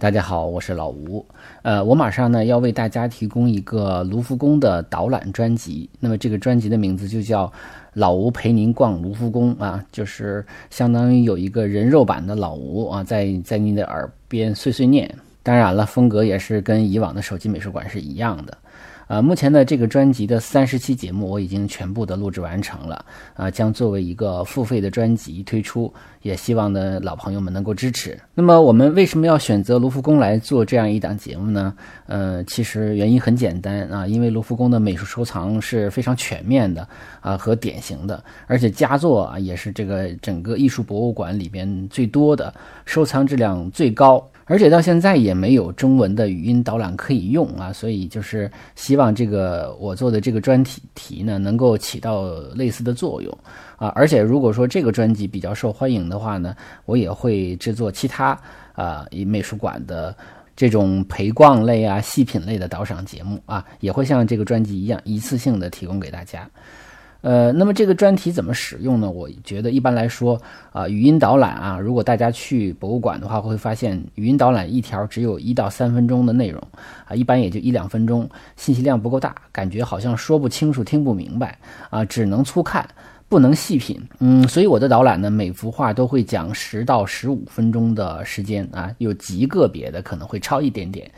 [0.00, 1.26] 大家好，我是老吴。
[1.62, 5.90] 呃，我马上呢要为大家提供一个卢浮宫的导览专辑。
[5.98, 7.46] 那么这个专辑的名字就叫
[7.94, 15.12] 《老吴陪您逛卢浮宫》啊，就是相当于有一个人肉版的老吴啊，在在你的耳边碎碎念。
[15.42, 18.56] 当然了，风格也是跟以往的手机美术馆是一样的。
[19.08, 28.20] 呃，目前的这个专辑的三十期节目我已经全部的录制完成了，啊，将作为一个付费的专辑推出，也希望呢老朋友们能够支持。
[28.34, 31.74] 那么我们为什么要选择卢浮宫来做这样一档节目呢？
[32.06, 36.86] 呃，其实原因很简单啊，因为卢浮宫的美术收藏是非常全面的
[37.20, 42.52] 啊和典型的，而且佳作啊也是这个整个艺术博物馆里边最多的，
[42.84, 44.22] 收藏质量最高。
[44.48, 52.24] 而且到现在也没有中文的语音导览可以用啊，所以就是希望这个我做的这个专题题呢，能够起到
[52.54, 53.38] 类似的作用
[53.76, 53.88] 啊。
[53.94, 58.36] 而且如果说这个专辑比较受欢迎的话呢，我也会制作其他
[58.72, 60.16] 啊以美术馆的
[60.56, 66.48] 这种陪逛类啊、细品类的导赏节目啊，也会像这个专辑一样一次性的提供给大家。
[67.20, 69.10] 呃，那么这个专题怎么使用呢？
[69.10, 70.40] 我觉得一般来说
[70.72, 76.62] 啊，语音导览啊，如果大家去博物馆的话，会发现语音导览一条只有一到三分钟的内容
[77.06, 81.58] 啊，一般也就一两分钟，信息量不够大，感觉好像说不清楚、听不明白
[81.90, 82.88] 啊，只能粗看，
[83.28, 84.00] 不能细品。
[84.20, 91.10] 嗯，所以我的导览呢，每幅画都会讲十到十五分钟的时间啊，有极个别的可能会超一点点。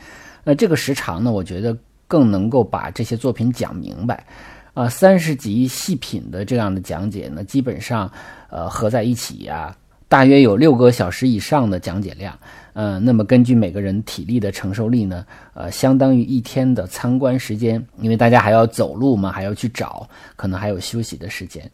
[0.43, 4.25] 那这个时长呢，我觉得更能够把这些作品讲明白。
[4.73, 8.09] 啊，三十集细品的这样的讲解呢，基本上，
[8.49, 9.75] 呃，合在一起呀，
[10.07, 12.37] 大约有六个小时以上的讲解量。
[12.73, 21.69] 嗯，那么根据每个人体力的承受力呢，呃，相当于一天的参观时间，因为大家还要走路嘛，还要去找，可能还有休息的时间。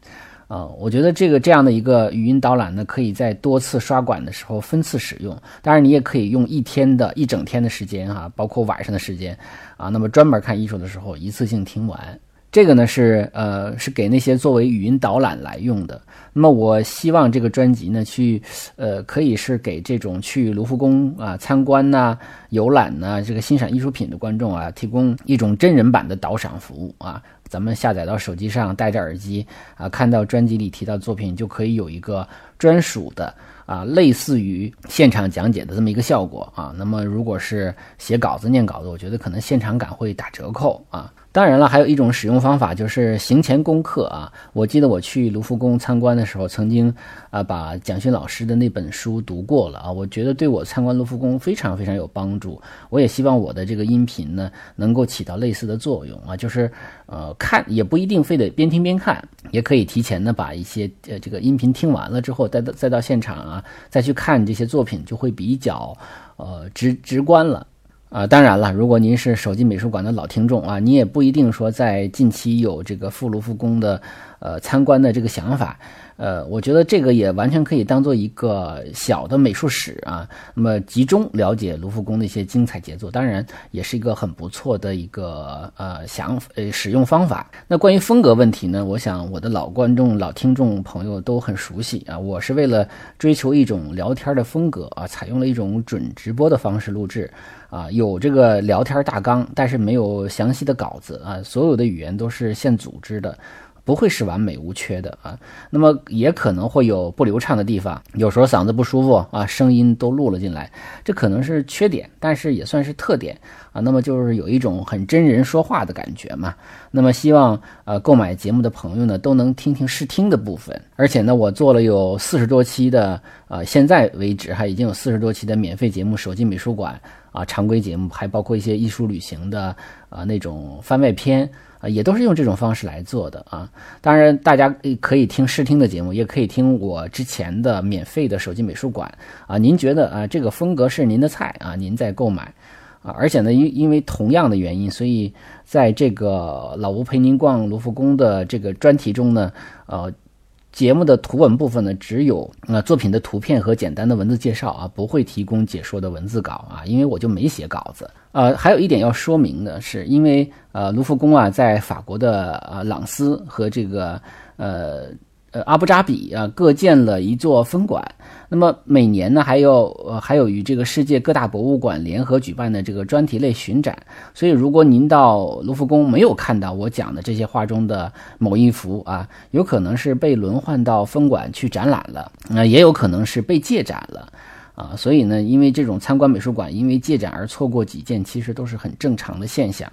[0.48, 5.38] 啊，我觉得这个这样的一个语音导览呢，可以在多次刷馆的时候分次使用。
[5.61, 9.38] 当然，你也可以用一天的一整天的时间哈，包括晚上的时间
[9.76, 12.20] 啊，那么专门看艺术的时候一次性听完。
[12.52, 16.02] 这个呢是呃是给那些作为语音导览来用的。
[16.33, 18.42] 那么我希望这个专辑呢去
[18.76, 22.17] 呃可以是给这种去卢浮宫啊参观呐、
[22.49, 27.21] 游览呐、这个欣赏艺术品的观众啊提供一种真人版的导赏服务啊。
[27.49, 29.45] 咱们下载到手机上，戴着耳机
[29.76, 32.27] 啊，看到专辑里提到作品，就可以有一个
[32.60, 33.33] 专属的
[33.66, 36.73] 啊类似于现场讲解的这么一个效果啊。
[36.77, 41.11] 那么如果是写稿子念稿子，我觉得可能现场感会打折扣啊。
[41.37, 44.33] 当然了，还有一种使用方法就是行前功课啊。
[44.53, 46.92] 我记得我去卢浮宫参观的时候，曾经
[47.30, 49.92] 啊把蒋勋老师的那本书读过了啊。
[49.92, 52.59] 我觉得对我参观卢浮宫非常非常有帮助。
[52.89, 56.71] 我也希望我的这个音频呢能够起到类似的作用啊，就是
[57.05, 65.95] 呃看也不一定非得边听边看，也可以提前呢把一些呃这个音频听完了之后，再到再到现场啊再去看这些作品，就会比较
[66.37, 67.67] 呃直直观了。
[68.10, 74.02] 啊，当然了，如果您是手机美术馆的老听众啊，你也不一定说在近期有这个复卢复工的
[74.39, 75.80] 呃参观的这个想法。
[76.17, 87.52] 呃，我觉得这个也完全可以当做一个小的美术史啊，那么集中了解卢浮宫的一些精彩杰作，当然也是一个很不错的一个呃想呃使用方法。
[87.67, 92.17] 那关于风格问题呢，我想我的老观众、老听众朋友都很熟悉啊。
[92.17, 92.89] 我是为了
[93.20, 97.31] 追求一种聊天的风格啊，采用了一种准直播的方式录制
[97.70, 103.37] 啊，有这个聊天大纲，但是没有详细的稿子啊，所有的语言都是现组织的。
[103.87, 105.39] 不会是完美无缺的啊，
[105.70, 110.70] 那么也可能会有不流畅的地方，有时候嗓子不舒服啊，声音都录了进来，
[111.05, 113.39] 这可能是缺点，但是也算是特点
[113.71, 113.80] 啊。
[113.80, 116.53] 那么就是有一种很真人说话的感觉嘛。
[116.92, 126.99] 那么希望呃购买节目的朋友呢都能听听试听的部分，而且呢我做了有四十多期的啊，现在为止哈已经有四十多期的免费节目，手机美术馆
[127.37, 129.75] 啊常规节目，还包括一些艺术旅行的
[130.09, 131.50] 啊那种番外篇。
[131.80, 133.69] 啊，也都是用这种方式来做的啊。
[134.01, 134.68] 当然，大家
[135.00, 139.07] 可以听试听的节目，也可以听我之前的免费的手机美术馆
[139.45, 139.59] 啊。
[139.59, 142.51] 您觉得啊，这个风格是您的菜啊，您再购买
[143.03, 143.13] 啊。
[143.15, 145.31] 而且呢，因因为同样的原因，所以
[145.65, 149.53] 在这个老吴陪您逛卢浮宫的这个专题中呢，
[149.85, 150.12] 呃。
[150.71, 158.09] 节目的图文部分呢，只有呃作品的图片和简单的文字介绍啊，不会提供解说的文字稿啊，因为我就没写稿子。
[158.31, 164.21] 呃，还有一点要说明的是，因为呃卢浮宫啊，在法国的呃朗斯和这个
[164.57, 165.07] 呃。
[165.65, 168.04] 阿布扎比啊，各建了一座分馆。
[168.50, 173.98] 那么每年呢，还有呃，还有与这个世界各大博物馆联合举办的这个专题类巡展。
[174.33, 184.31] 所以，如果您到卢浮宫没有看到我讲的这些画中的某一幅啊，有可能是被轮换到分馆去展览了，那也有可能是被借展了。
[184.75, 189.92] 啊，所以呢，因为这种参观美术馆因为借展而错过几件，其实都是很正常的现象。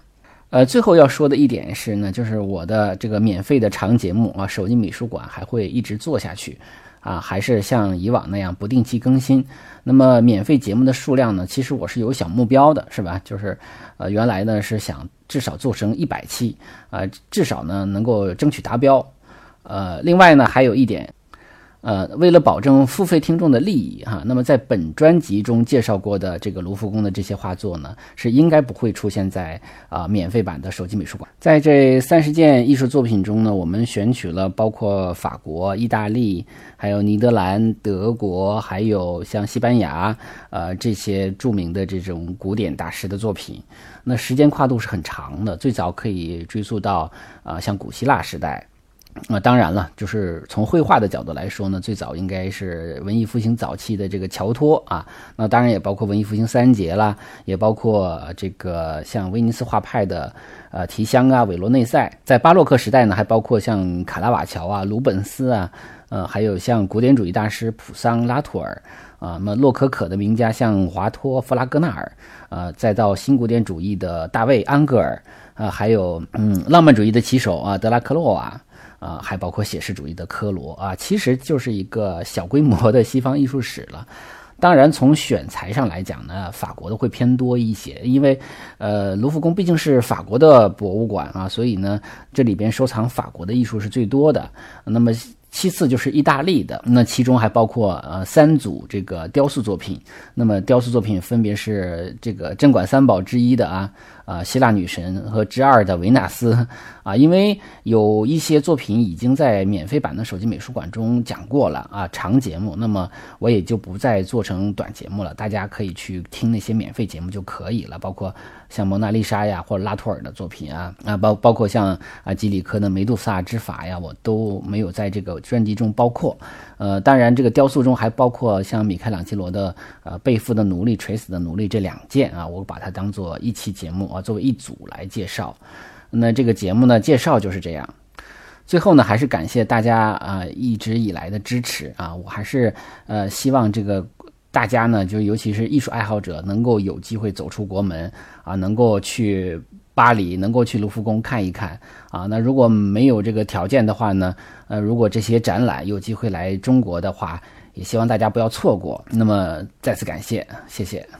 [0.54, 6.56] 呃，最后要说的一点是呢，就是我的这个免费的长节目啊，手机美术馆还会一直做下去，
[7.00, 9.44] 啊，还是像以往那样不定期更新。
[9.82, 13.20] 那么免费节目的数量呢，其实我是有小目标的，是吧？
[13.24, 13.58] 就是
[13.96, 16.56] 呃，原来呢是想至少做成一百期，
[16.88, 17.00] 啊，
[17.32, 19.04] 至少呢能够争取达标。
[19.64, 21.12] 呃，另外呢还有一点。
[21.84, 29.60] 呃，为了保证付费听众的利益哈，那么在本专辑中介绍过的这个卢浮宫的这些画作呢，是应该不会出现在
[29.90, 31.30] 啊免费版的手机美术馆。
[31.38, 40.16] 在这三十件艺术作品中呢，我们选取了包括法国、意大利、还有尼德兰、德国，还有像西班牙，
[40.48, 43.62] 呃这些著名的这种古典大师的作品。
[44.02, 48.66] 那时间跨度是很长的，最早可以追溯到啊像古希腊时代。
[49.28, 55.06] 那当然了，就是从绘画的角度来说呢，最早应该是文艺复兴早期的这个乔托啊。
[55.36, 60.34] 那当然也包括文艺复兴三杰啦，也包括这个像威尼斯画派的
[60.72, 62.12] 呃提香啊、韦罗内塞。
[62.24, 65.70] 在巴洛克时代呢，还包括像卡拉瓦乔啊、鲁本斯啊，
[66.08, 68.82] 呃，还有像古典主义大师普桑、拉图尔
[69.20, 72.12] 啊，那么洛可可的名家像华托、弗拉戈纳尔，
[72.48, 75.22] 呃，再到新古典主义的大卫·安格尔
[75.54, 78.60] 啊，还有嗯浪漫主义的旗手啊德拉克洛瓦。
[79.04, 84.06] 啊还包括写实主义的科罗啊，其实就是一个小规模的西方艺术史了。
[84.60, 88.38] 当然，从选材上来讲呢，法国的会偏多一些，因为
[88.78, 92.00] 呃，卢浮宫毕竟是法国的博物馆啊，所以呢，
[92.32, 94.48] 这里边收藏法国的艺术是最多的。
[94.84, 95.12] 那么
[95.54, 100.00] 其次就是意大利的，那其中还包括呃三组这个雕塑作品。
[100.34, 103.88] 那么雕塑作品分别是这个镇馆三宝之一的啊。
[104.24, 106.66] 啊，希腊女神和之二的维纳斯，
[107.02, 113.06] 啊，因为有一些作品已经在免费版的手机美术馆中讲过了啊，长节目，那么
[113.38, 118.34] 我也就不再做成短节目了，大家可以去听那些免费节目就可以了，包括
[118.70, 121.88] 像蒙娜丽莎呀，或者拉图尔的作品啊，啊，包包括像
[122.22, 126.36] 啊吉里科的梅杜萨之法呀，我都没有在这个专辑中包括。
[126.76, 134.12] 呃，当然这个雕塑中还包括像米开朗基罗的呃背负的奴隶、垂死的奴隶这两件啊，我把它当做一期节目。
[134.12, 135.56] 啊，作为一组来介绍，
[136.10, 137.88] 那这个节目呢，介绍就是这样。
[138.66, 142.74] 最后呢，还是感谢大家啊一直以来的支持啊，我还是
[143.06, 144.04] 呃希望这个
[144.50, 148.10] 大家呢，就尤其是艺术爱好者，能够有机会走出国门
[148.42, 149.60] 啊，能够去
[149.94, 151.78] 巴黎，能够去卢浮宫看一看
[152.10, 152.26] 啊。
[152.26, 154.34] 那如果没有这个条件的话呢，
[154.68, 157.40] 呃，如果这些展览有机会来中国的话，
[157.74, 159.04] 也希望大家不要错过。
[159.10, 161.06] 那么再次感谢，谢谢。